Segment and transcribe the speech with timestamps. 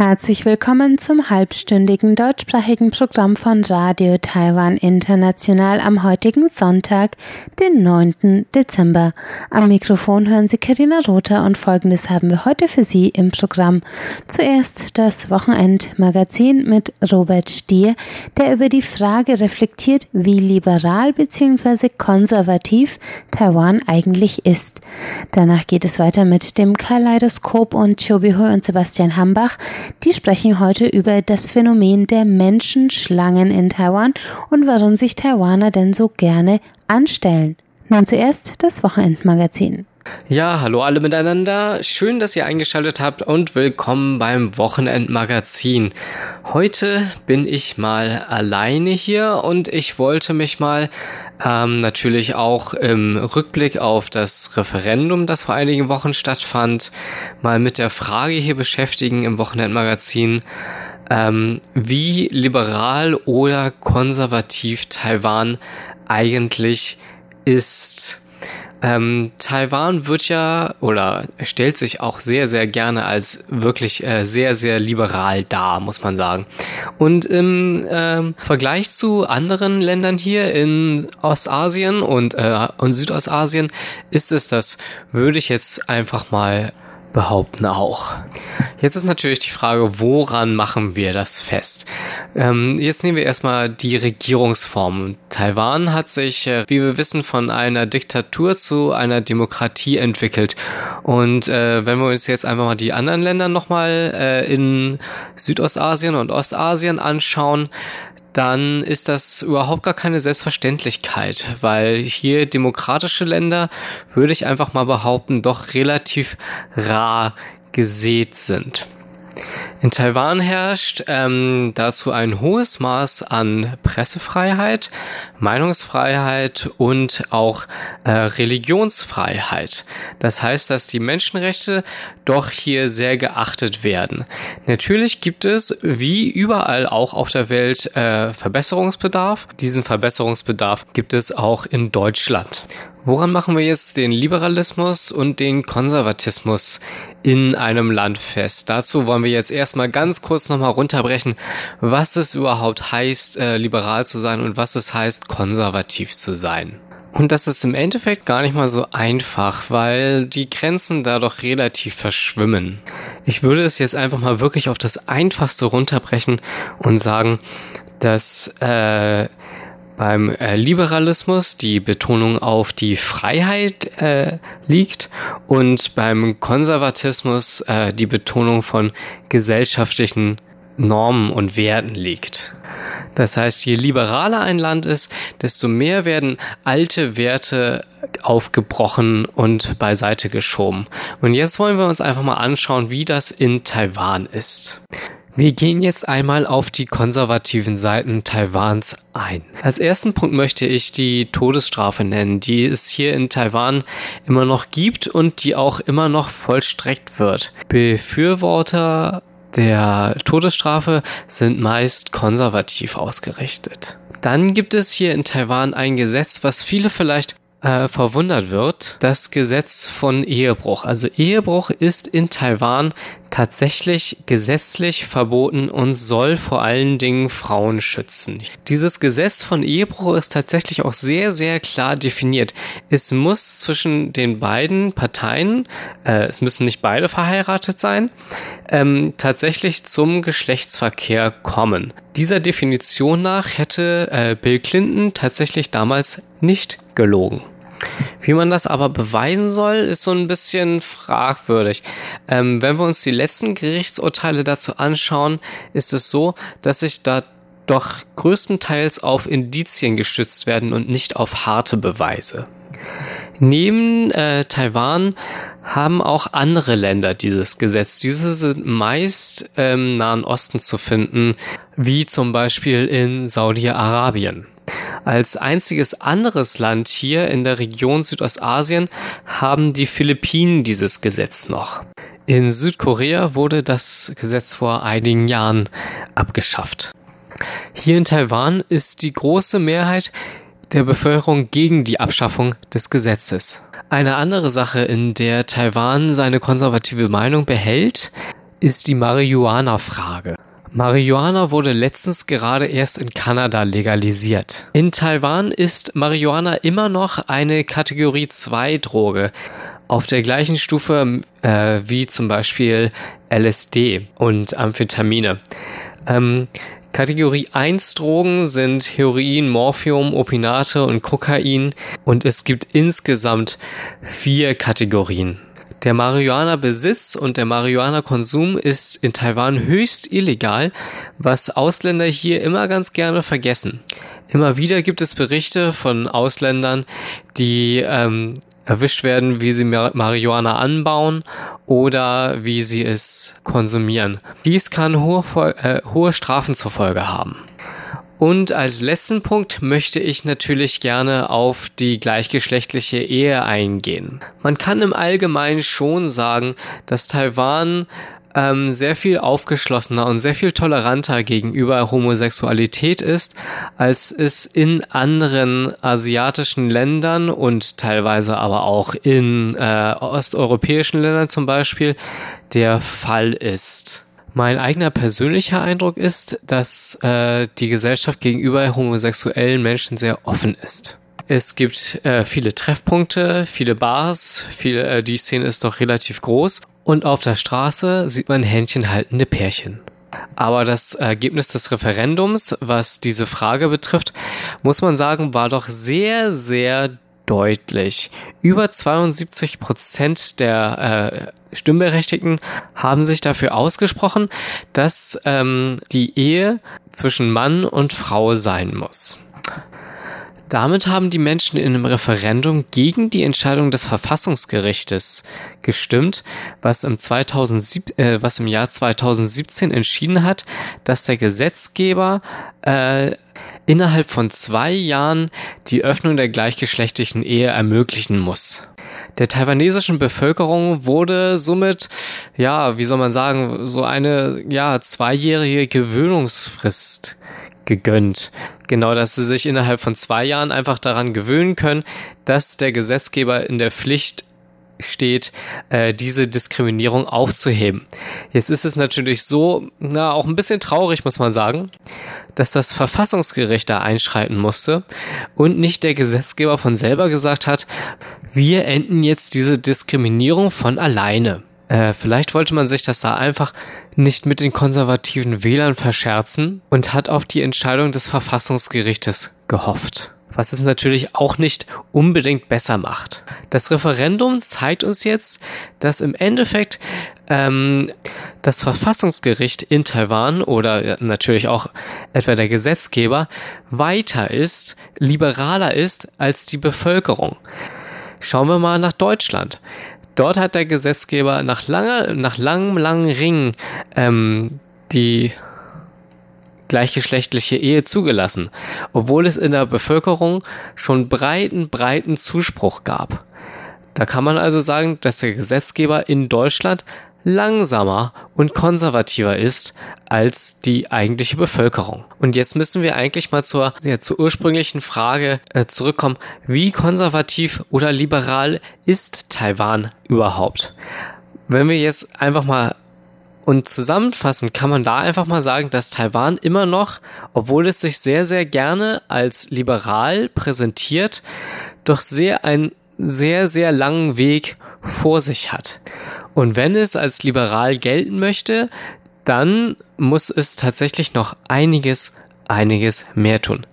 [0.00, 7.18] Herzlich willkommen zum halbstündigen deutschsprachigen Programm von Radio Taiwan International am heutigen Sonntag,
[7.60, 8.46] den 9.
[8.54, 9.12] Dezember.
[9.50, 13.82] Am Mikrofon hören Sie Karina Rother und folgendes haben wir heute für Sie im Programm.
[14.26, 17.94] Zuerst das Wochenendmagazin mit Robert Stier,
[18.38, 21.90] der über die Frage reflektiert, wie liberal bzw.
[21.90, 22.98] konservativ
[23.30, 24.80] Taiwan eigentlich ist.
[25.32, 29.58] Danach geht es weiter mit dem Kaleidoskop und Chobiho und Sebastian Hambach,
[30.04, 34.14] die sprechen heute über das Phänomen der Menschenschlangen in Taiwan
[34.50, 37.56] und warum sich Taiwaner denn so gerne anstellen.
[37.88, 39.86] Nun zuerst das Wochenendmagazin.
[40.28, 41.82] Ja, hallo alle miteinander.
[41.82, 45.90] Schön, dass ihr eingeschaltet habt und willkommen beim Wochenendmagazin.
[46.52, 50.88] Heute bin ich mal alleine hier und ich wollte mich mal
[51.44, 56.92] ähm, natürlich auch im Rückblick auf das Referendum, das vor einigen Wochen stattfand,
[57.42, 60.42] mal mit der Frage hier beschäftigen im Wochenendmagazin,
[61.10, 65.58] ähm, wie liberal oder konservativ Taiwan
[66.06, 66.98] eigentlich
[67.44, 68.20] ist.
[68.82, 74.54] Ähm, Taiwan wird ja oder stellt sich auch sehr, sehr gerne als wirklich äh, sehr,
[74.54, 76.46] sehr liberal dar, muss man sagen.
[76.98, 83.70] Und im ähm, Vergleich zu anderen Ländern hier in Ostasien und, äh, und Südostasien
[84.10, 84.78] ist es das,
[85.12, 86.72] würde ich jetzt einfach mal
[87.12, 88.14] behaupten auch.
[88.80, 91.86] Jetzt ist natürlich die Frage, woran machen wir das fest?
[92.34, 95.16] Ähm, jetzt nehmen wir erstmal die Regierungsform.
[95.28, 100.56] Taiwan hat sich, äh, wie wir wissen, von einer Diktatur zu einer Demokratie entwickelt.
[101.02, 104.98] Und äh, wenn wir uns jetzt einfach mal die anderen Länder nochmal äh, in
[105.34, 107.68] Südostasien und Ostasien anschauen,
[108.32, 113.68] dann ist das überhaupt gar keine Selbstverständlichkeit, weil hier demokratische Länder,
[114.14, 116.36] würde ich einfach mal behaupten, doch relativ
[116.76, 117.34] rar
[117.72, 118.86] gesät sind.
[119.82, 124.90] In Taiwan herrscht ähm, dazu ein hohes Maß an Pressefreiheit,
[125.38, 127.64] Meinungsfreiheit und auch
[128.04, 129.86] äh, Religionsfreiheit.
[130.18, 131.82] Das heißt, dass die Menschenrechte
[132.26, 134.26] doch hier sehr geachtet werden.
[134.66, 139.48] Natürlich gibt es, wie überall auch auf der Welt, äh, Verbesserungsbedarf.
[139.60, 142.64] Diesen Verbesserungsbedarf gibt es auch in Deutschland.
[143.04, 146.80] Woran machen wir jetzt den Liberalismus und den Konservatismus
[147.22, 148.68] in einem Land fest?
[148.68, 151.36] Dazu wollen wir jetzt erstmal ganz kurz nochmal runterbrechen,
[151.80, 156.78] was es überhaupt heißt, äh, liberal zu sein und was es heißt, konservativ zu sein.
[157.12, 161.42] Und das ist im Endeffekt gar nicht mal so einfach, weil die Grenzen da doch
[161.42, 162.80] relativ verschwimmen.
[163.24, 166.40] Ich würde es jetzt einfach mal wirklich auf das Einfachste runterbrechen
[166.78, 167.40] und sagen,
[167.98, 169.28] dass äh,
[170.00, 175.10] beim äh, Liberalismus die Betonung auf die Freiheit äh, liegt
[175.46, 178.92] und beim Konservatismus äh, die Betonung von
[179.28, 180.38] gesellschaftlichen
[180.78, 182.54] Normen und Werten liegt.
[183.14, 185.12] Das heißt, je liberaler ein Land ist,
[185.42, 187.84] desto mehr werden alte Werte
[188.22, 190.86] aufgebrochen und beiseite geschoben.
[191.20, 194.80] Und jetzt wollen wir uns einfach mal anschauen, wie das in Taiwan ist.
[195.36, 199.42] Wir gehen jetzt einmal auf die konservativen Seiten Taiwans ein.
[199.62, 203.84] Als ersten Punkt möchte ich die Todesstrafe nennen, die es hier in Taiwan
[204.26, 207.52] immer noch gibt und die auch immer noch vollstreckt wird.
[207.68, 209.22] Befürworter
[209.54, 213.98] der Todesstrafe sind meist konservativ ausgerichtet.
[214.22, 219.30] Dann gibt es hier in Taiwan ein Gesetz, was viele vielleicht äh, verwundert wird, das
[219.30, 220.84] Gesetz von Ehebruch.
[220.84, 222.94] Also Ehebruch ist in Taiwan
[223.30, 228.42] tatsächlich gesetzlich verboten und soll vor allen Dingen Frauen schützen.
[228.68, 232.52] Dieses Gesetz von Ehebruch ist tatsächlich auch sehr, sehr klar definiert.
[232.88, 235.68] Es muss zwischen den beiden Parteien,
[236.04, 238.10] äh, es müssen nicht beide verheiratet sein,
[238.68, 241.92] ähm, tatsächlich zum Geschlechtsverkehr kommen.
[242.16, 247.42] Dieser Definition nach hätte äh, Bill Clinton tatsächlich damals nicht gelogen.
[248.20, 251.82] Wie man das aber beweisen soll, ist so ein bisschen fragwürdig.
[252.28, 255.40] Ähm, wenn wir uns die letzten Gerichtsurteile dazu anschauen,
[255.72, 257.22] ist es so, dass sich da
[257.66, 262.46] doch größtenteils auf Indizien gestützt werden und nicht auf harte Beweise.
[263.38, 265.14] Neben äh, Taiwan
[265.62, 268.00] haben auch andere Länder dieses Gesetz.
[268.00, 271.36] Diese sind meist im Nahen Osten zu finden,
[271.76, 274.46] wie zum Beispiel in Saudi-Arabien.
[275.04, 278.88] Als einziges anderes Land hier in der Region Südostasien
[279.26, 281.82] haben die Philippinen dieses Gesetz noch.
[282.26, 285.68] In Südkorea wurde das Gesetz vor einigen Jahren
[286.14, 286.92] abgeschafft.
[287.72, 290.12] Hier in Taiwan ist die große Mehrheit
[290.72, 293.62] der Bevölkerung gegen die Abschaffung des Gesetzes.
[293.88, 298.12] Eine andere Sache, in der Taiwan seine konservative Meinung behält,
[298.60, 300.36] ist die Marihuana-Frage.
[300.72, 304.66] Marihuana wurde letztens gerade erst in Kanada legalisiert.
[304.72, 309.32] In Taiwan ist Marihuana immer noch eine Kategorie 2 Droge
[309.88, 312.90] auf der gleichen Stufe äh, wie zum Beispiel
[313.30, 315.38] LSD und Amphetamine.
[316.06, 316.46] Ähm,
[316.92, 321.74] Kategorie 1 Drogen sind Heroin, Morphium, Opinate und Kokain
[322.04, 323.58] und es gibt insgesamt
[324.02, 325.40] vier Kategorien.
[325.84, 330.72] Der Marihuana-Besitz und der Marihuana-Konsum ist in Taiwan höchst illegal,
[331.16, 333.80] was Ausländer hier immer ganz gerne vergessen.
[334.28, 336.84] Immer wieder gibt es Berichte von Ausländern,
[337.38, 341.24] die ähm, erwischt werden, wie sie Marihuana anbauen
[341.64, 344.20] oder wie sie es konsumieren.
[344.44, 345.24] Dies kann hohe,
[345.62, 347.36] äh, hohe Strafen zur Folge haben.
[348.20, 354.20] Und als letzten Punkt möchte ich natürlich gerne auf die gleichgeschlechtliche Ehe eingehen.
[354.42, 357.86] Man kann im Allgemeinen schon sagen, dass Taiwan
[358.34, 363.36] ähm, sehr viel aufgeschlossener und sehr viel toleranter gegenüber Homosexualität ist,
[363.78, 371.46] als es in anderen asiatischen Ländern und teilweise aber auch in äh, osteuropäischen Ländern zum
[371.46, 371.96] Beispiel
[372.52, 374.04] der Fall ist.
[374.34, 380.98] Mein eigener persönlicher Eindruck ist, dass äh, die Gesellschaft gegenüber homosexuellen Menschen sehr offen ist.
[381.26, 386.62] Es gibt äh, viele Treffpunkte, viele Bars, viele, äh, die Szene ist doch relativ groß
[386.84, 389.80] und auf der Straße sieht man händchenhaltende Pärchen.
[390.34, 394.12] Aber das Ergebnis des Referendums, was diese Frage betrifft,
[394.62, 396.98] muss man sagen, war doch sehr, sehr
[397.30, 398.10] deutlich.
[398.42, 402.40] Über 72 Prozent der äh, Stimmberechtigten
[402.74, 404.28] haben sich dafür ausgesprochen,
[404.72, 406.58] dass ähm, die Ehe
[406.90, 409.16] zwischen Mann und Frau sein muss.
[410.50, 415.22] Damit haben die Menschen in einem Referendum gegen die Entscheidung des Verfassungsgerichtes
[415.62, 416.24] gestimmt,
[416.60, 420.44] was im, 2007, äh, was im Jahr 2017 entschieden hat,
[420.82, 422.20] dass der Gesetzgeber
[422.62, 423.12] äh,
[423.66, 425.30] innerhalb von zwei Jahren
[425.68, 428.64] die Öffnung der gleichgeschlechtlichen Ehe ermöglichen muss.
[429.18, 431.88] Der taiwanesischen Bevölkerung wurde somit,
[432.36, 437.16] ja, wie soll man sagen, so eine, ja, zweijährige Gewöhnungsfrist
[437.70, 438.32] gegönnt.
[438.66, 441.84] Genau, dass sie sich innerhalb von zwei Jahren einfach daran gewöhnen können,
[442.24, 444.24] dass der Gesetzgeber in der Pflicht
[444.80, 445.30] steht,
[445.68, 447.86] äh, diese Diskriminierung aufzuheben.
[448.32, 451.70] Jetzt ist es natürlich so, na, auch ein bisschen traurig, muss man sagen,
[452.34, 454.82] dass das Verfassungsgericht da einschreiten musste
[455.36, 457.68] und nicht der Gesetzgeber von selber gesagt hat,
[458.32, 461.44] wir enden jetzt diese Diskriminierung von alleine.
[461.70, 463.52] Äh, vielleicht wollte man sich das da einfach
[463.94, 470.10] nicht mit den konservativen Wählern verscherzen und hat auf die Entscheidung des Verfassungsgerichtes gehofft.
[470.32, 473.22] Was es natürlich auch nicht unbedingt besser macht.
[473.50, 475.40] Das Referendum zeigt uns jetzt,
[475.78, 476.80] dass im Endeffekt
[477.28, 477.92] ähm,
[478.42, 481.68] das Verfassungsgericht in Taiwan oder natürlich auch
[482.12, 483.28] etwa der Gesetzgeber
[483.70, 487.36] weiter ist, liberaler ist als die Bevölkerung.
[488.18, 489.60] Schauen wir mal nach Deutschland.
[490.20, 493.52] Dort hat der Gesetzgeber nach langer, nach langem, langen Ringen
[493.96, 494.60] ähm,
[494.92, 495.32] die
[496.68, 498.50] gleichgeschlechtliche Ehe zugelassen,
[498.92, 503.24] obwohl es in der Bevölkerung schon breiten, breiten Zuspruch gab.
[503.94, 506.84] Da kann man also sagen, dass der Gesetzgeber in Deutschland
[507.24, 509.74] langsamer und konservativer ist
[510.08, 512.04] als die eigentliche Bevölkerung.
[512.18, 517.64] Und jetzt müssen wir eigentlich mal zur, ja, zur ursprünglichen Frage äh, zurückkommen, wie konservativ
[517.70, 520.74] oder liberal ist Taiwan überhaupt?
[521.48, 522.74] Wenn wir jetzt einfach mal
[523.44, 527.00] und zusammenfassend kann man da einfach mal sagen, dass Taiwan immer noch,
[527.32, 531.22] obwohl es sich sehr, sehr gerne als liberal präsentiert,
[531.84, 535.80] doch sehr einen sehr, sehr langen Weg vor sich hat.
[536.34, 538.68] Und wenn es als liberal gelten möchte,
[539.24, 542.12] dann muss es tatsächlich noch einiges,
[542.48, 543.66] einiges mehr tun.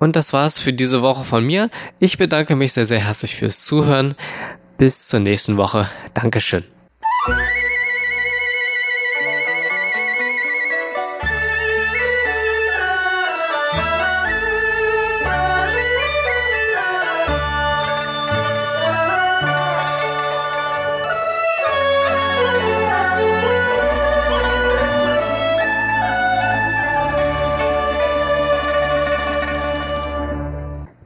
[0.00, 1.70] Und das war's für diese Woche von mir.
[1.98, 4.14] Ich bedanke mich sehr, sehr herzlich fürs Zuhören.
[4.76, 5.88] Bis zur nächsten Woche.
[6.14, 6.64] Dankeschön.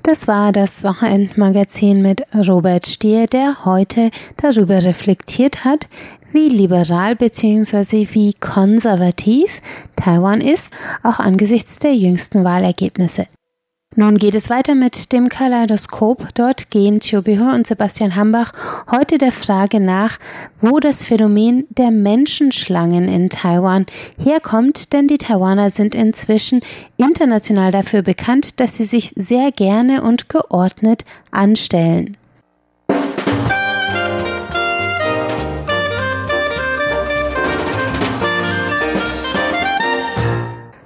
[0.06, 5.88] Das war das Wochenendmagazin mit Robert Stier, der heute darüber reflektiert hat,
[6.30, 8.06] wie liberal bzw.
[8.12, 9.60] wie konservativ
[9.96, 10.72] Taiwan ist,
[11.02, 13.26] auch angesichts der jüngsten Wahlergebnisse.
[13.98, 16.28] Nun geht es weiter mit dem Kaleidoskop.
[16.34, 18.52] Dort gehen Chiobiho und Sebastian Hambach
[18.90, 20.18] heute der Frage nach,
[20.60, 23.86] wo das Phänomen der Menschenschlangen in Taiwan
[24.22, 26.60] herkommt, denn die Taiwaner sind inzwischen
[26.98, 32.18] international dafür bekannt, dass sie sich sehr gerne und geordnet anstellen.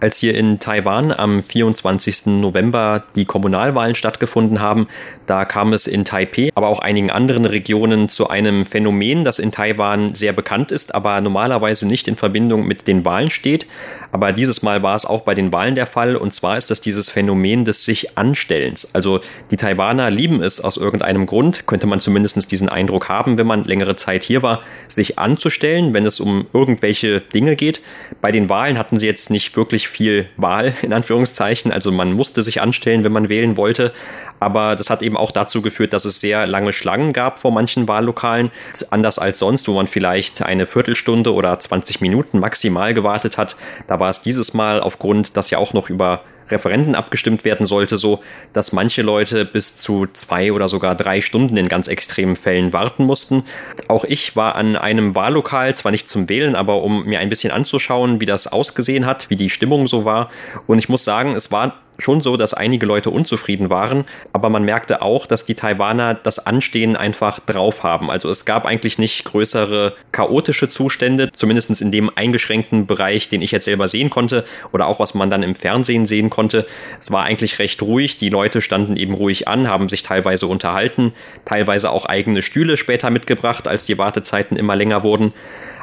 [0.00, 2.26] Als hier in Taiwan am 24.
[2.26, 4.86] November die Kommunalwahlen stattgefunden haben,
[5.26, 9.50] da kam es in Taipei, aber auch einigen anderen Regionen zu einem Phänomen, das in
[9.50, 13.66] Taiwan sehr bekannt ist, aber normalerweise nicht in Verbindung mit den Wahlen steht.
[14.12, 16.80] Aber dieses Mal war es auch bei den Wahlen der Fall, und zwar ist das
[16.80, 18.94] dieses Phänomen des sich Anstellens.
[18.94, 23.48] Also die Taiwaner lieben es aus irgendeinem Grund, könnte man zumindest diesen Eindruck haben, wenn
[23.48, 27.80] man längere Zeit hier war, sich anzustellen, wenn es um irgendwelche Dinge geht.
[28.20, 31.72] Bei den Wahlen hatten sie jetzt nicht wirklich viel Wahl, in Anführungszeichen.
[31.72, 33.92] Also man musste sich anstellen, wenn man wählen wollte.
[34.40, 37.88] Aber das hat eben auch dazu geführt, dass es sehr lange Schlangen gab vor manchen
[37.88, 38.50] Wahllokalen.
[38.90, 43.56] Anders als sonst, wo man vielleicht eine Viertelstunde oder 20 Minuten maximal gewartet hat.
[43.86, 47.98] Da war es dieses Mal aufgrund, dass ja auch noch über Referenten abgestimmt werden sollte,
[47.98, 52.72] so dass manche Leute bis zu zwei oder sogar drei Stunden in ganz extremen Fällen
[52.72, 53.44] warten mussten.
[53.88, 57.52] Auch ich war an einem Wahllokal, zwar nicht zum Wählen, aber um mir ein bisschen
[57.52, 60.30] anzuschauen, wie das ausgesehen hat, wie die Stimmung so war.
[60.66, 64.64] Und ich muss sagen, es war schon so, dass einige Leute unzufrieden waren, aber man
[64.64, 68.10] merkte auch, dass die Taiwaner das Anstehen einfach drauf haben.
[68.10, 73.50] Also es gab eigentlich nicht größere chaotische Zustände, zumindest in dem eingeschränkten Bereich, den ich
[73.50, 76.66] jetzt selber sehen konnte oder auch was man dann im Fernsehen sehen konnte.
[77.00, 81.12] Es war eigentlich recht ruhig, die Leute standen eben ruhig an, haben sich teilweise unterhalten,
[81.44, 85.32] teilweise auch eigene Stühle später mitgebracht, als die Wartezeiten immer länger wurden.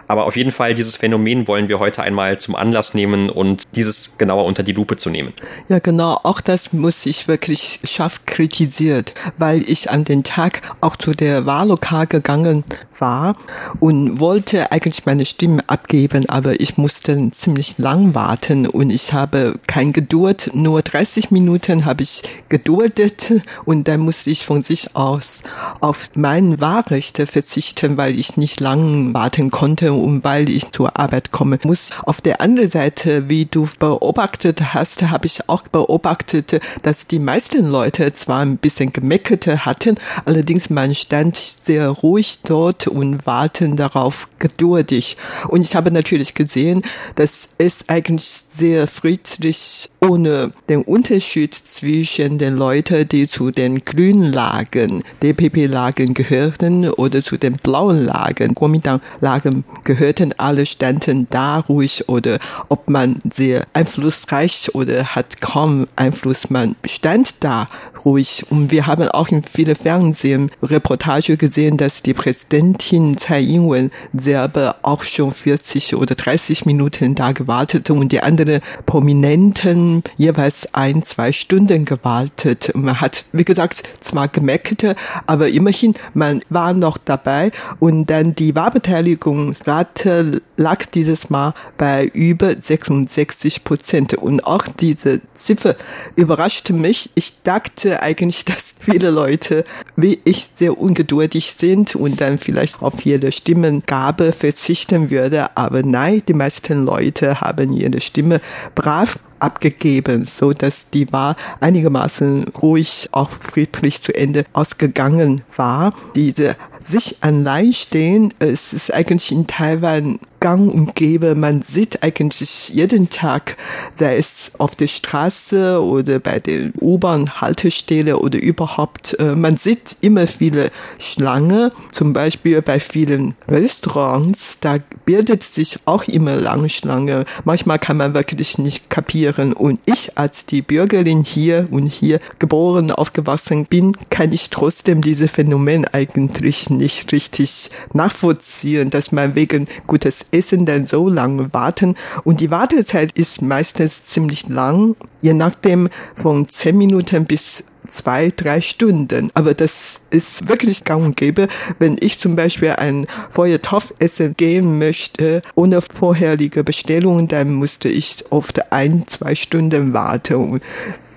[0.07, 4.17] Aber auf jeden Fall, dieses Phänomen wollen wir heute einmal zum Anlass nehmen und dieses
[4.17, 5.33] genauer unter die Lupe zu nehmen.
[5.67, 6.19] Ja, genau.
[6.23, 11.45] Auch das muss ich wirklich scharf kritisiert, weil ich an den Tag auch zu der
[11.45, 12.63] Wahllokal gegangen
[12.99, 13.35] war
[13.79, 19.55] und wollte eigentlich meine Stimme abgeben, aber ich musste ziemlich lang warten und ich habe
[19.67, 20.51] kein Geduld.
[20.53, 23.31] Nur 30 Minuten habe ich geduldet
[23.65, 25.43] und dann musste ich von sich aus
[25.81, 31.31] auf meine Wahlrechte verzichten, weil ich nicht lang warten konnte und weil ich zur Arbeit
[31.31, 31.89] kommen muss.
[32.03, 37.69] Auf der anderen Seite, wie du beobachtet hast, habe ich auch beobachtet, dass die meisten
[37.69, 44.27] Leute zwar ein bisschen gemeckert hatten, allerdings man stand sehr ruhig dort und warten darauf
[44.39, 45.17] geduldig.
[45.49, 46.81] Und ich habe natürlich gesehen,
[47.15, 54.31] dass es eigentlich sehr friedlich ohne den Unterschied zwischen den Leuten, die zu den grünen
[54.31, 62.39] Lagen, DPP-Lagen gehörten oder zu den blauen Lagen, Kuomintang-Lagen gehörten, alle standen da ruhig oder
[62.69, 67.67] ob man sehr einflussreich oder hat kaum Einfluss, man stand da
[68.03, 68.45] ruhig.
[68.49, 75.03] Und wir haben auch in vielen Fernsehreportagen gesehen, dass die Präsidentin Tsai Ing-wen selber auch
[75.03, 81.85] schon 40 oder 30 Minuten da gewartet und die anderen Prominenten jeweils ein, zwei Stunden
[81.85, 82.71] gewartet.
[82.75, 88.55] Man hat, wie gesagt, zwar gemeckert, aber immerhin, man war noch dabei und dann die
[88.55, 95.75] Wahlbeteiligungsrate lag dieses Mal bei über 66 Prozent und auch diese Ziffer
[96.15, 97.09] überraschte mich.
[97.15, 99.63] Ich dachte eigentlich, dass viele Leute
[99.95, 106.23] wie ich sehr ungeduldig sind und dann vielleicht auf ihre Stimmengabe verzichten würde, aber nein,
[106.27, 108.41] die meisten Leute haben ihre Stimme
[108.73, 115.93] brav abgegeben, so dass die Wahl einigermaßen ruhig, auch friedlich zu Ende ausgegangen war.
[116.15, 121.33] Diese sich allein stehen, es ist eigentlich in Taiwan gang und gäbe.
[121.33, 123.57] Man sieht eigentlich jeden Tag,
[123.95, 130.27] sei es auf der Straße oder bei der U-Bahn-Haltestelle oder überhaupt, äh, man sieht immer
[130.27, 131.71] viele Schlange.
[131.91, 137.25] Zum Beispiel bei vielen Restaurants, da bildet sich auch immer lange Schlange.
[137.43, 139.51] Manchmal kann man wirklich nicht kapieren.
[139.51, 145.31] Und ich als die Bürgerin hier und hier geboren, aufgewachsen bin, kann ich trotzdem dieses
[145.31, 151.95] Phänomen eigentlich nicht richtig nachvollziehen, dass man wegen gutes Essen dann so lange warten.
[152.23, 158.61] Und die Wartezeit ist meistens ziemlich lang, je nachdem von 10 Minuten bis zwei, drei
[158.61, 159.29] Stunden.
[159.33, 161.47] Aber das ist wirklich gang und gäbe.
[161.79, 168.71] Wenn ich zum Beispiel ein Feuertopfessen gehen möchte, ohne vorherige Bestellungen, dann musste ich oft
[168.71, 170.61] ein, zwei Stunden warten.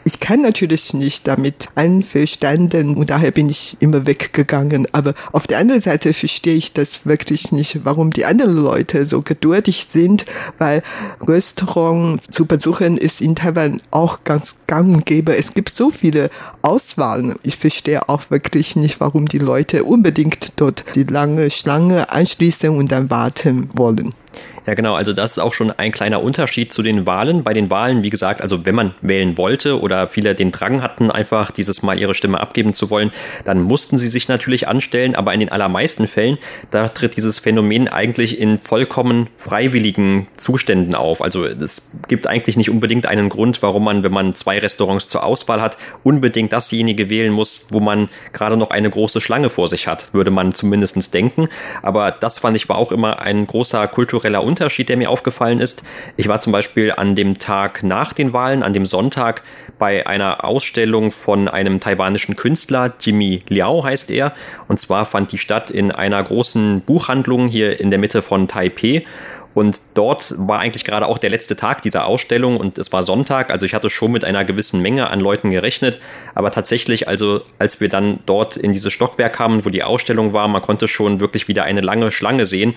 [0.09, 4.89] Ich kann natürlich nicht damit einverstanden und daher bin ich immer weggegangen.
[4.93, 9.21] Aber auf der anderen Seite verstehe ich das wirklich nicht, warum die anderen Leute so
[9.21, 10.25] geduldig sind,
[10.57, 10.83] weil
[11.21, 15.37] Restaurant zu besuchen ist in Taiwan auch ganz gang und gäbe.
[15.37, 16.31] Es gibt so viele
[16.63, 17.35] Auswahlen.
[17.43, 22.91] Ich verstehe auch wirklich nicht, warum die Leute unbedingt dort die lange Schlange anschließen und
[22.93, 24.15] dann warten wollen.
[24.69, 24.97] Ja, genau.
[24.97, 27.43] Also das ist auch schon ein kleiner Unterschied zu den Wahlen.
[27.43, 31.11] Bei den Wahlen, wie gesagt, also wenn man wählen wollte oder viele den Drang hatten,
[31.11, 33.11] einfach dieses Mal ihre Stimme abgeben zu wollen,
[33.47, 35.15] dann mussten sie sich natürlich anstellen.
[35.15, 36.37] Aber in den allermeisten Fällen,
[36.71, 41.23] da tritt dieses Phänomen eigentlich in vollkommen freiwilligen Zuständen auf.
[41.23, 45.25] Also es gibt eigentlich nicht unbedingt einen Grund, warum man, wenn man zwei Restaurants zur
[45.25, 49.87] Auswahl hat, unbedingt dasjenige wählen muss, wo man gerade noch eine große Schlange vor sich
[49.87, 51.49] hat, würde man zumindest denken.
[51.81, 55.61] Aber das fand ich war auch immer ein großer kultureller Unterschied Unterschied, der mir aufgefallen
[55.61, 55.85] ist.
[56.17, 59.43] Ich war zum Beispiel an dem Tag nach den Wahlen, an dem Sonntag,
[59.79, 64.33] bei einer Ausstellung von einem taiwanischen Künstler, Jimmy Liao heißt er.
[64.67, 69.05] Und zwar fand die statt in einer großen Buchhandlung hier in der Mitte von Taipei.
[69.55, 73.51] Und dort war eigentlich gerade auch der letzte Tag dieser Ausstellung und es war Sonntag,
[73.51, 75.99] also ich hatte schon mit einer gewissen Menge an Leuten gerechnet,
[76.37, 80.47] aber tatsächlich, also als wir dann dort in dieses Stockwerk kamen, wo die Ausstellung war,
[80.47, 82.77] man konnte schon wirklich wieder eine lange Schlange sehen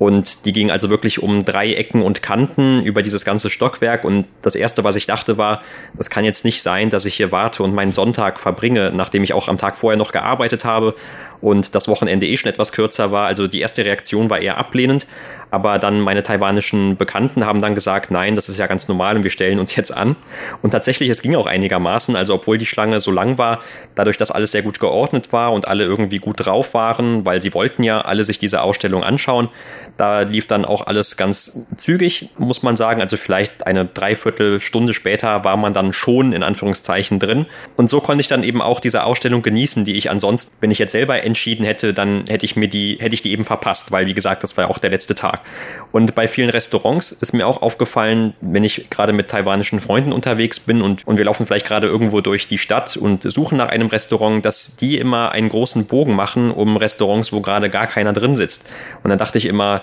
[0.00, 4.02] und die ging also wirklich um drei Ecken und Kanten über dieses ganze Stockwerk.
[4.02, 5.60] Und das Erste, was ich dachte, war,
[5.94, 9.34] das kann jetzt nicht sein, dass ich hier warte und meinen Sonntag verbringe, nachdem ich
[9.34, 10.94] auch am Tag vorher noch gearbeitet habe
[11.40, 13.26] und das Wochenende eh schon etwas kürzer war.
[13.26, 15.06] Also die erste Reaktion war eher ablehnend.
[15.50, 19.24] Aber dann meine taiwanischen Bekannten haben dann gesagt, nein, das ist ja ganz normal und
[19.24, 20.16] wir stellen uns jetzt an.
[20.62, 22.14] Und tatsächlich, es ging auch einigermaßen.
[22.14, 23.60] Also obwohl die Schlange so lang war,
[23.94, 27.52] dadurch, dass alles sehr gut geordnet war und alle irgendwie gut drauf waren, weil sie
[27.52, 29.48] wollten ja alle sich diese Ausstellung anschauen,
[29.96, 33.00] da lief dann auch alles ganz zügig, muss man sagen.
[33.00, 37.46] Also vielleicht eine Dreiviertelstunde später war man dann schon in Anführungszeichen drin.
[37.76, 40.78] Und so konnte ich dann eben auch diese Ausstellung genießen, die ich ansonsten, wenn ich
[40.78, 44.06] jetzt selber entschieden hätte, dann hätte ich mir die, hätte ich die eben verpasst, weil
[44.06, 45.40] wie gesagt, das war auch der letzte Tag.
[45.92, 50.60] Und bei vielen Restaurants ist mir auch aufgefallen, wenn ich gerade mit taiwanischen Freunden unterwegs
[50.60, 53.88] bin und, und wir laufen vielleicht gerade irgendwo durch die Stadt und suchen nach einem
[53.88, 58.36] Restaurant, dass die immer einen großen Bogen machen um Restaurants, wo gerade gar keiner drin
[58.36, 58.68] sitzt.
[59.02, 59.82] Und dann dachte ich immer,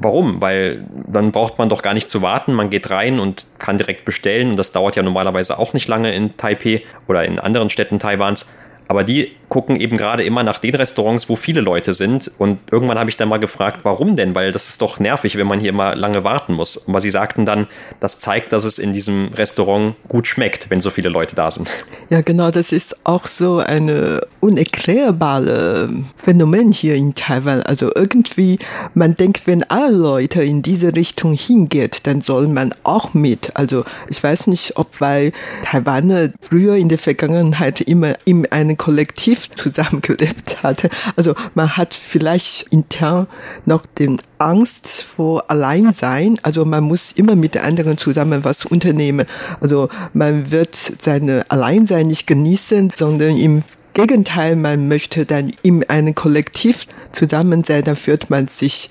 [0.00, 0.40] Warum?
[0.40, 2.54] Weil dann braucht man doch gar nicht zu warten.
[2.54, 4.50] Man geht rein und kann direkt bestellen.
[4.50, 8.46] Und das dauert ja normalerweise auch nicht lange in Taipei oder in anderen Städten Taiwans.
[8.90, 12.28] Aber die gucken eben gerade immer nach den Restaurants, wo viele Leute sind.
[12.38, 14.34] Und irgendwann habe ich dann mal gefragt, warum denn?
[14.34, 16.88] Weil das ist doch nervig, wenn man hier immer lange warten muss.
[16.88, 17.68] Aber sie sagten dann,
[18.00, 21.70] das zeigt, dass es in diesem Restaurant gut schmeckt, wenn so viele Leute da sind.
[22.08, 27.62] Ja, genau, das ist auch so eine unerklärbare Phänomen hier in Taiwan.
[27.62, 28.58] Also irgendwie,
[28.94, 33.52] man denkt, wenn alle Leute in diese Richtung hingeht, dann soll man auch mit.
[33.54, 35.30] Also ich weiß nicht, ob weil
[35.62, 40.88] Taiwaner früher in der Vergangenheit immer in einem Kollektiv zusammengelebt hatte.
[41.14, 43.26] Also man hat vielleicht intern
[43.66, 46.38] noch den Angst vor Alleinsein.
[46.42, 49.26] Also man muss immer mit anderen zusammen was unternehmen.
[49.60, 56.14] Also man wird seine Alleinsein nicht genießen, sondern im Gegenteil, man möchte dann in einem
[56.14, 58.88] Kollektiv zusammen sein, dann fühlt man sich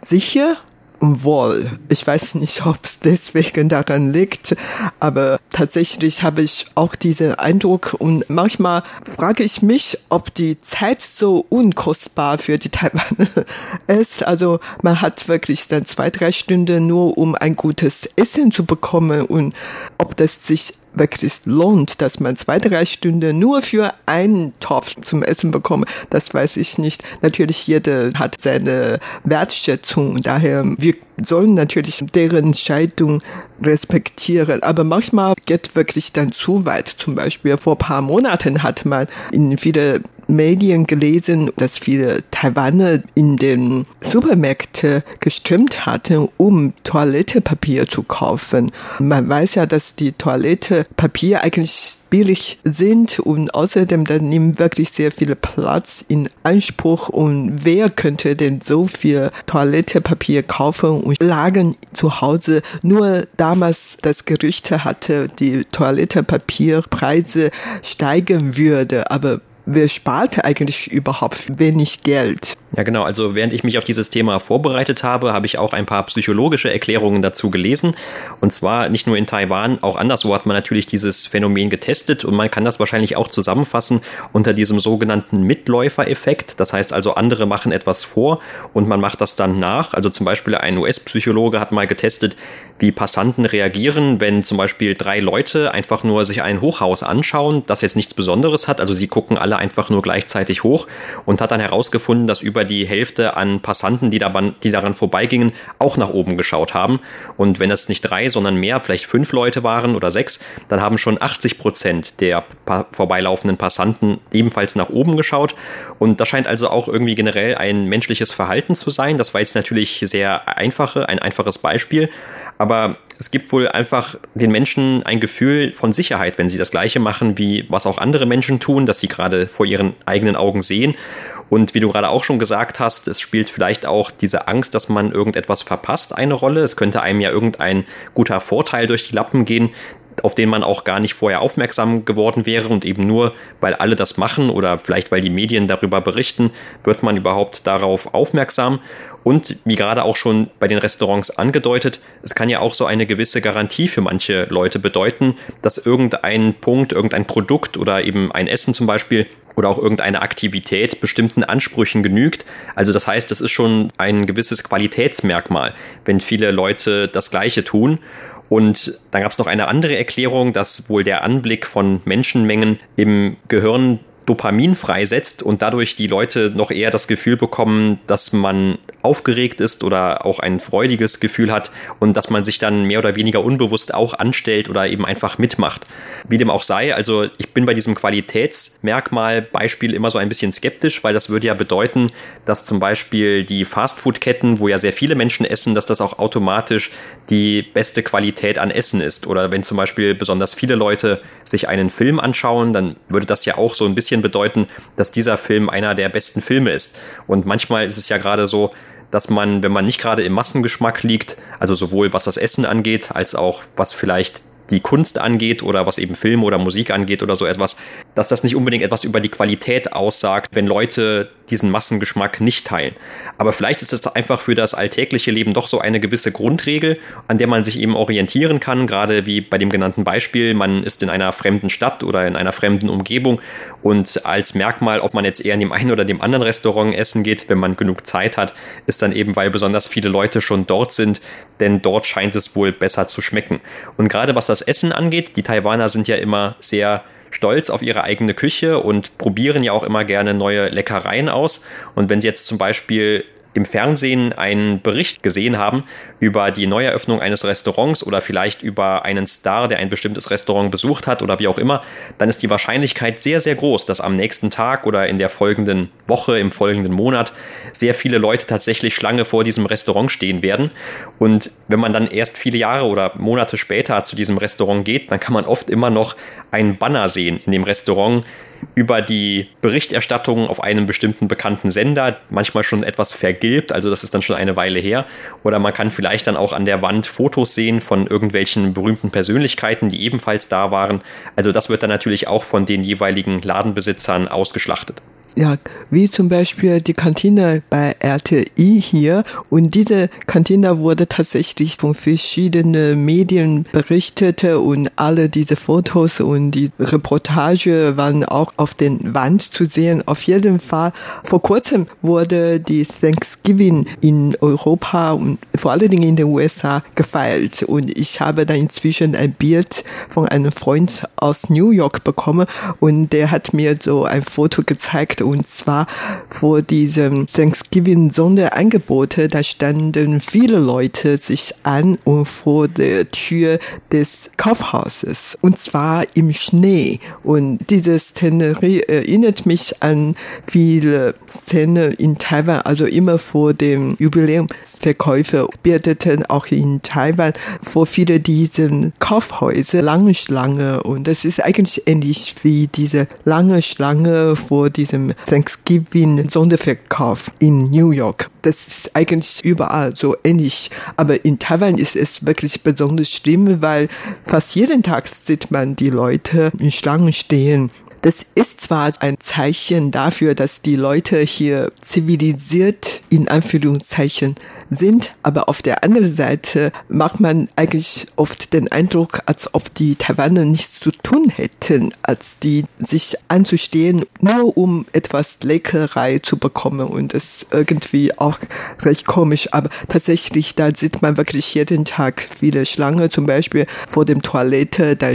[0.00, 0.56] sicher
[1.00, 1.70] wohl.
[1.88, 4.56] Ich weiß nicht, ob es deswegen daran liegt,
[5.00, 11.00] aber tatsächlich habe ich auch diesen Eindruck und manchmal frage ich mich, ob die Zeit
[11.00, 13.28] so unkostbar für die Taiwaner
[13.86, 14.26] ist.
[14.26, 19.26] Also man hat wirklich dann zwei, drei Stunden nur, um ein gutes Essen zu bekommen
[19.26, 19.54] und
[19.98, 25.22] ob das sich wirklich lohnt, dass man zwei, drei Stunden nur für einen Topf zum
[25.22, 27.02] Essen bekommt, das weiß ich nicht.
[27.22, 33.22] Natürlich jeder hat seine Wertschätzung daher wir sollen natürlich deren Entscheidung
[33.62, 34.62] respektieren.
[34.62, 36.88] Aber manchmal geht wirklich dann zu weit.
[36.88, 43.36] Zum Beispiel vor paar Monaten hat man in viele Medien gelesen, dass viele Taiwaner in
[43.36, 48.72] den Supermärkten gestimmt hatten, um Toilettepapier zu kaufen.
[48.98, 55.10] Man weiß ja, dass die Toilettepapier eigentlich billig sind und außerdem dann nehmen wirklich sehr
[55.12, 57.08] viel Platz in Anspruch.
[57.08, 62.62] Und wer könnte denn so viel Toilettepapier kaufen und lagen zu Hause?
[62.82, 67.50] Nur damals das Gerüchte hatte, die Toilettenpapierpreise
[67.82, 72.56] steigen würde, aber wer spart eigentlich überhaupt wenig Geld?
[72.74, 73.04] Ja, genau.
[73.04, 76.72] Also während ich mich auf dieses Thema vorbereitet habe, habe ich auch ein paar psychologische
[76.72, 77.94] Erklärungen dazu gelesen.
[78.40, 82.34] Und zwar nicht nur in Taiwan, auch anderswo hat man natürlich dieses Phänomen getestet und
[82.34, 84.00] man kann das wahrscheinlich auch zusammenfassen
[84.32, 86.58] unter diesem sogenannten Mitläufereffekt.
[86.58, 88.40] Das heißt also, andere machen etwas vor
[88.72, 89.94] und man macht das dann nach.
[89.94, 92.36] Also zum Beispiel ein US-Psychologe hat mal getestet,
[92.80, 97.80] wie Passanten reagieren, wenn zum Beispiel drei Leute einfach nur sich ein Hochhaus anschauen, das
[97.80, 98.80] jetzt nichts Besonderes hat.
[98.80, 100.88] Also sie gucken alle einfach nur gleichzeitig hoch
[101.24, 105.52] und hat dann herausgefunden, dass über die Hälfte an Passanten, die daran, die daran vorbeigingen,
[105.78, 107.00] auch nach oben geschaut haben.
[107.36, 110.98] Und wenn es nicht drei, sondern mehr, vielleicht fünf Leute waren oder sechs, dann haben
[110.98, 112.44] schon 80 Prozent der
[112.92, 115.54] vorbeilaufenden Passanten ebenfalls nach oben geschaut.
[115.98, 119.18] Und das scheint also auch irgendwie generell ein menschliches Verhalten zu sein.
[119.18, 122.10] Das war jetzt natürlich sehr einfache, ein einfaches Beispiel.
[122.58, 127.00] Aber es gibt wohl einfach den Menschen ein Gefühl von Sicherheit, wenn sie das Gleiche
[127.00, 130.96] machen, wie was auch andere Menschen tun, dass sie gerade vor ihren eigenen Augen sehen.
[131.48, 134.88] Und wie du gerade auch schon gesagt hast, es spielt vielleicht auch diese Angst, dass
[134.88, 136.62] man irgendetwas verpasst, eine Rolle.
[136.62, 139.72] Es könnte einem ja irgendein guter Vorteil durch die Lappen gehen,
[140.22, 143.96] auf den man auch gar nicht vorher aufmerksam geworden wäre und eben nur, weil alle
[143.96, 146.52] das machen oder vielleicht weil die Medien darüber berichten,
[146.84, 148.80] wird man überhaupt darauf aufmerksam.
[149.24, 153.06] Und wie gerade auch schon bei den Restaurants angedeutet, es kann ja auch so eine
[153.06, 158.72] gewisse Garantie für manche Leute bedeuten, dass irgendein Punkt, irgendein Produkt oder eben ein Essen
[158.72, 162.44] zum Beispiel oder auch irgendeine Aktivität bestimmten Ansprüchen genügt.
[162.74, 167.98] Also das heißt, es ist schon ein gewisses Qualitätsmerkmal, wenn viele Leute das Gleiche tun.
[168.48, 173.36] Und dann gab es noch eine andere Erklärung, dass wohl der Anblick von Menschenmengen im
[173.48, 179.60] Gehirn Dopamin freisetzt und dadurch die Leute noch eher das Gefühl bekommen, dass man aufgeregt
[179.60, 183.44] ist oder auch ein freudiges Gefühl hat und dass man sich dann mehr oder weniger
[183.44, 185.86] unbewusst auch anstellt oder eben einfach mitmacht.
[186.28, 190.52] Wie dem auch sei, also ich bin bei diesem Qualitätsmerkmal Beispiel immer so ein bisschen
[190.52, 192.10] skeptisch, weil das würde ja bedeuten,
[192.44, 196.90] dass zum Beispiel die Fastfood-Ketten, wo ja sehr viele Menschen essen, dass das auch automatisch
[197.30, 199.28] die beste Qualität an Essen ist.
[199.28, 203.56] Oder wenn zum Beispiel besonders viele Leute sich einen Film anschauen, dann würde das ja
[203.56, 204.66] auch so ein bisschen bedeuten,
[204.96, 206.98] dass dieser Film einer der besten Filme ist.
[207.28, 208.72] Und manchmal ist es ja gerade so,
[209.16, 213.12] dass man, wenn man nicht gerade im Massengeschmack liegt, also sowohl was das Essen angeht,
[213.14, 217.34] als auch was vielleicht die Kunst angeht oder was eben Film oder Musik angeht oder
[217.34, 217.78] so etwas,
[218.16, 222.94] dass das nicht unbedingt etwas über die Qualität aussagt, wenn Leute diesen Massengeschmack nicht teilen.
[223.38, 226.98] Aber vielleicht ist es einfach für das alltägliche Leben doch so eine gewisse Grundregel,
[227.28, 231.02] an der man sich eben orientieren kann, gerade wie bei dem genannten Beispiel, man ist
[231.02, 233.40] in einer fremden Stadt oder in einer fremden Umgebung
[233.82, 237.22] und als Merkmal, ob man jetzt eher in dem einen oder dem anderen Restaurant essen
[237.22, 238.54] geht, wenn man genug Zeit hat,
[238.86, 241.20] ist dann eben, weil besonders viele Leute schon dort sind,
[241.60, 243.60] denn dort scheint es wohl besser zu schmecken.
[243.98, 245.36] Und gerade was das Essen angeht.
[245.36, 249.82] Die Taiwaner sind ja immer sehr stolz auf ihre eigene Küche und probieren ja auch
[249.82, 251.64] immer gerne neue Leckereien aus.
[251.94, 253.24] Und wenn sie jetzt zum Beispiel
[253.56, 255.84] im Fernsehen einen Bericht gesehen haben
[256.20, 261.06] über die Neueröffnung eines Restaurants oder vielleicht über einen Star, der ein bestimmtes Restaurant besucht
[261.06, 261.82] hat oder wie auch immer,
[262.18, 265.90] dann ist die Wahrscheinlichkeit sehr, sehr groß, dass am nächsten Tag oder in der folgenden
[266.06, 267.32] Woche, im folgenden Monat
[267.72, 270.70] sehr viele Leute tatsächlich Schlange vor diesem Restaurant stehen werden.
[271.18, 275.20] Und wenn man dann erst viele Jahre oder Monate später zu diesem Restaurant geht, dann
[275.20, 276.16] kann man oft immer noch
[276.50, 278.24] einen Banner sehen in dem Restaurant,
[278.74, 284.14] über die Berichterstattung auf einem bestimmten bekannten Sender, manchmal schon etwas vergilbt, also das ist
[284.14, 285.04] dann schon eine Weile her.
[285.44, 289.90] Oder man kann vielleicht dann auch an der Wand Fotos sehen von irgendwelchen berühmten Persönlichkeiten,
[289.90, 291.02] die ebenfalls da waren.
[291.36, 295.00] Also das wird dann natürlich auch von den jeweiligen Ladenbesitzern ausgeschlachtet.
[295.38, 295.58] Ja,
[295.90, 299.22] wie zum Beispiel die Kantine bei RTI hier.
[299.50, 306.70] Und diese Kantine wurde tatsächlich von verschiedenen Medien berichtet und alle diese Fotos und die
[306.78, 310.02] Reportage waren auch auf den Wand zu sehen.
[310.06, 310.94] Auf jeden Fall.
[311.22, 317.62] Vor kurzem wurde die Thanksgiving in Europa und vor allen Dingen in den USA gefeiert.
[317.62, 322.46] Und ich habe da inzwischen ein Bild von einem Freund aus New York bekommen
[322.80, 325.86] und der hat mir so ein Foto gezeigt und zwar
[326.28, 333.58] vor diesem Thanksgiving Sonderangebote, da standen viele Leute sich an und vor der Tür
[333.90, 337.00] des Kaufhauses und zwar im Schnee.
[337.24, 340.14] Und diese Szenerie erinnert mich an
[340.46, 348.20] viele Szenen in Taiwan, also immer vor dem Jubiläumsverkäufe bildeten auch in Taiwan vor viele
[348.20, 355.12] diesen Kaufhäuser lange Schlange und das ist eigentlich ähnlich wie diese lange Schlange vor diesem
[355.24, 358.30] Thanksgiving Sonderverkauf in New York.
[358.42, 360.70] Das ist eigentlich überall so ähnlich.
[360.96, 363.88] Aber in Taiwan ist es wirklich besonders schlimm, weil
[364.26, 367.70] fast jeden Tag sieht man die Leute in Schlangen stehen
[368.06, 374.36] Das ist zwar ein Zeichen dafür, dass die Leute hier zivilisiert in Anführungszeichen
[374.70, 379.96] sind, aber auf der anderen Seite macht man eigentlich oft den Eindruck, als ob die
[379.96, 386.86] Taiwaner nichts zu tun hätten, als die sich anzustehen, nur um etwas Leckerei zu bekommen
[386.86, 388.38] und das irgendwie auch
[388.82, 394.04] recht komisch, aber tatsächlich, da sieht man wirklich jeden Tag viele Schlange, zum Beispiel vor
[394.04, 395.10] dem Toilette, da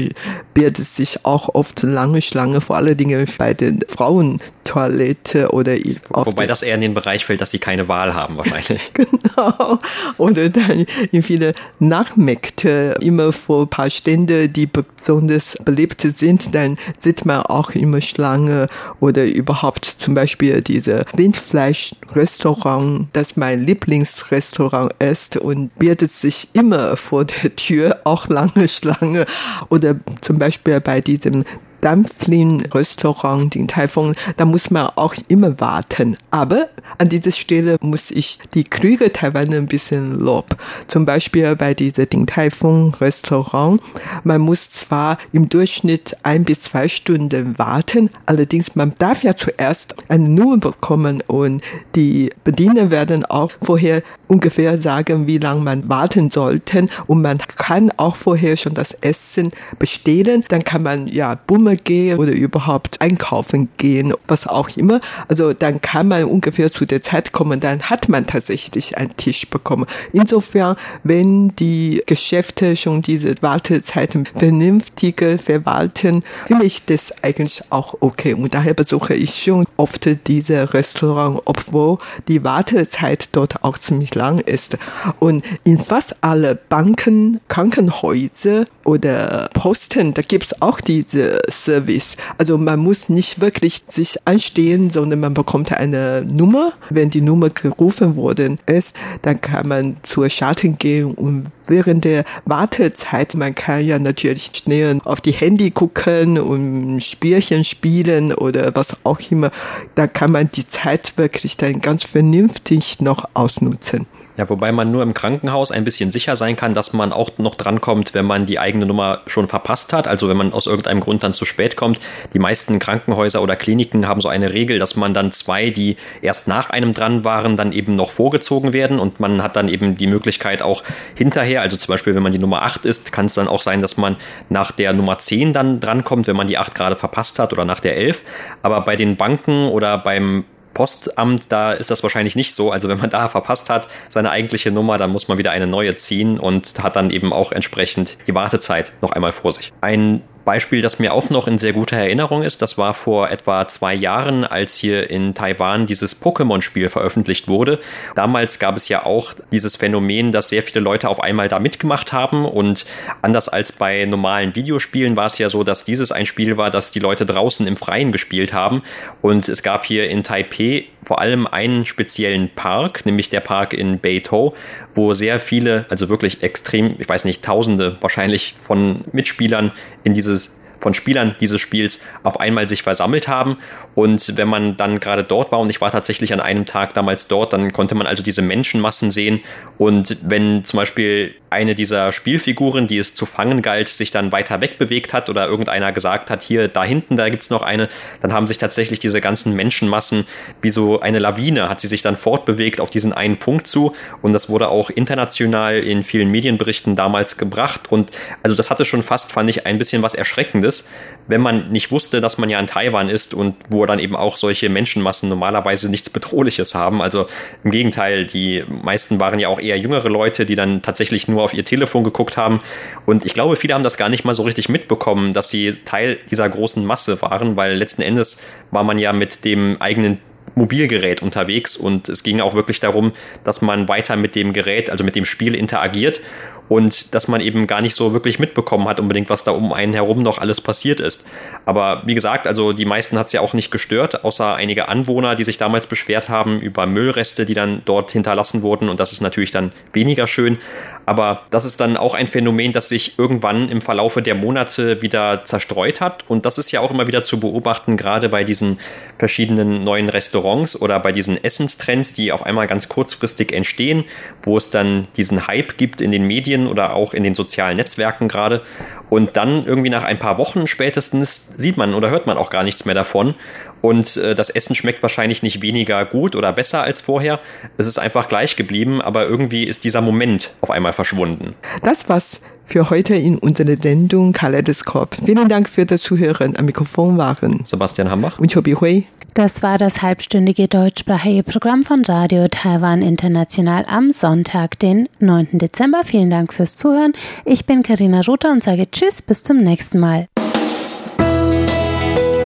[0.54, 5.76] bildet sich auch oft lange Schlange, vor allen Dingen bei den Frauentoilette oder
[6.10, 8.92] Wobei das eher in den Bereich fällt, dass sie keine Wahl haben wahrscheinlich.
[8.94, 9.80] genau.
[10.18, 16.78] Oder dann in viele Nachmärkte, immer vor ein paar Stände, die besonders beliebt sind, dann
[16.98, 18.68] sieht man auch immer Schlange
[19.00, 27.26] oder überhaupt zum Beispiel diese Rindfleischrestaurant, das mein Lieblingsrestaurant ist und bietet sich immer vor
[27.26, 29.26] der Tür auch lange Schlange
[29.70, 31.46] oder zum Beispiel bei diesem
[31.82, 36.18] Dumpling-Restaurant in Taifung, da muss man auch immer warten.
[36.30, 40.56] Aber an dieser Stelle muss ich die Krüge Taiwan ein bisschen lob.
[40.88, 43.82] Zum Beispiel bei diesem Ding Taifung Restaurant.
[44.24, 49.96] Man muss zwar im Durchschnitt ein bis zwei Stunden warten, allerdings man darf ja zuerst
[50.08, 51.62] eine Nummer bekommen und
[51.96, 57.92] die Bediener werden auch vorher ungefähr sagen, wie lange man warten sollte und man kann
[57.98, 60.46] auch vorher schon das Essen bestellen.
[60.48, 65.02] Dann kann man ja Bumme gehen oder überhaupt einkaufen gehen, was auch immer.
[65.28, 69.50] Also dann kann man ungefähr zu der Zeit kommen, dann hat man tatsächlich einen Tisch
[69.50, 69.86] bekommen.
[70.14, 78.34] Insofern, wenn die Geschäfte schon diese Wartezeiten vernünftig verwalten, finde ich das eigentlich auch okay.
[78.34, 81.98] Und daher besuche ich schon oft diese Restaurant, obwohl
[82.30, 84.78] die Wartezeit dort auch ziemlich lang lang ist.
[85.20, 92.18] Und in fast alle Banken, Krankenhäuser oder Posten, da gibt es auch diese Service.
[92.38, 96.74] Also man muss nicht wirklich sich anstehen, sondern man bekommt eine Nummer.
[96.92, 102.26] Wenn die Nummer gerufen worden ist, dann kann man zur Schaltung gehen und während der
[102.46, 108.90] Wartezeit, man kann ja natürlich schnell auf die Handy gucken und Spielchen spielen oder was
[109.04, 109.52] auch immer.
[109.96, 114.06] Da kann man die Zeit wirklich dann ganz vernünftig noch ausnutzen.
[114.38, 117.56] Ja, wobei man nur im Krankenhaus ein bisschen sicher sein kann, dass man auch noch
[117.56, 120.08] drankommt, wenn man die eigene Nummer schon verpasst hat.
[120.08, 122.00] Also wenn man aus irgendeinem Grund dann zu spät kommt.
[122.34, 126.48] Die meisten Krankenhäuser oder Kliniken haben so eine Regel, dass man dann zwei, die erst
[126.48, 130.08] nach einem dran waren, dann eben noch vorgezogen werden und man hat dann eben die
[130.08, 130.82] Möglichkeit auch
[131.16, 133.82] hinterher, also zum Beispiel wenn man die Nummer 8 ist, kann es dann auch sein,
[133.82, 134.16] dass man
[134.50, 137.82] nach der Nummer 10 dann drankommt, wenn man die 8 gerade verpasst hat oder nach
[137.82, 138.22] der 11.
[138.64, 142.72] Aber bei den Banken oder beim Postamt, da ist das wahrscheinlich nicht so.
[142.72, 145.96] Also wenn man da verpasst hat, seine eigentliche Nummer, dann muss man wieder eine neue
[145.98, 149.74] ziehen und hat dann eben auch entsprechend die Wartezeit noch einmal vor sich.
[149.82, 153.68] Ein Beispiel, das mir auch noch in sehr guter Erinnerung ist, das war vor etwa
[153.68, 157.80] zwei Jahren, als hier in Taiwan dieses Pokémon-Spiel veröffentlicht wurde.
[158.16, 162.14] Damals gab es ja auch dieses Phänomen, dass sehr viele Leute auf einmal da mitgemacht
[162.14, 162.86] haben und
[163.22, 166.92] anders als bei normalen Videospielen war es ja so, dass dieses ein Spiel war, das
[166.92, 168.84] die Leute draußen im Freien gespielt haben
[169.22, 174.00] und es gab hier in Taipei vor allem einen speziellen Park, nämlich der Park in
[174.00, 174.56] Beito,
[174.94, 179.72] wo sehr viele, also wirklich extrem, ich weiß nicht, Tausende wahrscheinlich von Mitspielern
[180.04, 183.58] in dieses von Spielern dieses Spiels auf einmal sich versammelt haben.
[183.94, 187.28] Und wenn man dann gerade dort war, und ich war tatsächlich an einem Tag damals
[187.28, 189.42] dort, dann konnte man also diese Menschenmassen sehen.
[189.78, 194.62] Und wenn zum Beispiel eine dieser Spielfiguren, die es zu fangen galt, sich dann weiter
[194.62, 197.90] wegbewegt hat oder irgendeiner gesagt hat, hier da hinten, da gibt es noch eine,
[198.22, 200.26] dann haben sich tatsächlich diese ganzen Menschenmassen
[200.62, 203.94] wie so eine Lawine, hat sie sich dann fortbewegt auf diesen einen Punkt zu.
[204.22, 207.92] Und das wurde auch international in vielen Medienberichten damals gebracht.
[207.92, 208.12] Und
[208.44, 210.88] also das hatte schon fast, fand ich, ein bisschen was Erschreckendes,
[211.28, 214.38] wenn man nicht wusste, dass man ja in Taiwan ist und wo dann eben auch
[214.38, 217.02] solche Menschenmassen normalerweise nichts Bedrohliches haben.
[217.02, 217.28] Also
[217.66, 221.54] im Gegenteil, die meisten waren ja auch eher jüngere Leute, die dann tatsächlich nur auf
[221.54, 222.62] ihr Telefon geguckt haben.
[223.06, 226.18] Und ich glaube, viele haben das gar nicht mal so richtig mitbekommen, dass sie Teil
[226.30, 230.20] dieser großen Masse waren, weil letzten Endes war man ja mit dem eigenen
[230.56, 235.04] Mobilgerät unterwegs und es ging auch wirklich darum, dass man weiter mit dem Gerät, also
[235.04, 236.20] mit dem Spiel interagiert
[236.68, 239.94] und dass man eben gar nicht so wirklich mitbekommen hat unbedingt, was da um einen
[239.94, 241.28] herum noch alles passiert ist.
[241.66, 245.36] Aber wie gesagt, also die meisten hat es ja auch nicht gestört, außer einige Anwohner,
[245.36, 249.22] die sich damals beschwert haben über Müllreste, die dann dort hinterlassen wurden und das ist
[249.22, 250.60] natürlich dann weniger schön.
[251.06, 255.46] Aber das ist dann auch ein Phänomen, das sich irgendwann im Verlaufe der Monate wieder
[255.46, 256.24] zerstreut hat.
[256.28, 258.80] Und das ist ja auch immer wieder zu beobachten, gerade bei diesen
[259.18, 264.06] verschiedenen neuen Restaurants oder bei diesen Essenstrends, die auf einmal ganz kurzfristig entstehen,
[264.44, 268.28] wo es dann diesen Hype gibt in den Medien oder auch in den sozialen Netzwerken
[268.28, 268.62] gerade.
[269.10, 272.64] Und dann irgendwie nach ein paar Wochen spätestens sieht man oder hört man auch gar
[272.64, 273.36] nichts mehr davon.
[273.82, 277.40] Und äh, das Essen schmeckt wahrscheinlich nicht weniger gut oder besser als vorher.
[277.78, 281.56] Es ist einfach gleich geblieben, aber irgendwie ist dieser Moment auf einmal verschwunden.
[281.84, 285.18] Das war's für heute in unserer Sendung Kaleidoskop.
[285.26, 286.56] Vielen Dank für das Zuhören.
[286.56, 289.06] Am Mikrofon waren Sebastian Hambach und Chobi Hui.
[289.34, 295.48] Das war das halbstündige deutschsprachige Programm von Radio Taiwan International am Sonntag, den 9.
[295.54, 296.02] Dezember.
[296.04, 297.14] Vielen Dank fürs Zuhören.
[297.46, 300.28] Ich bin Karina Ruther und sage Tschüss, bis zum nächsten Mal.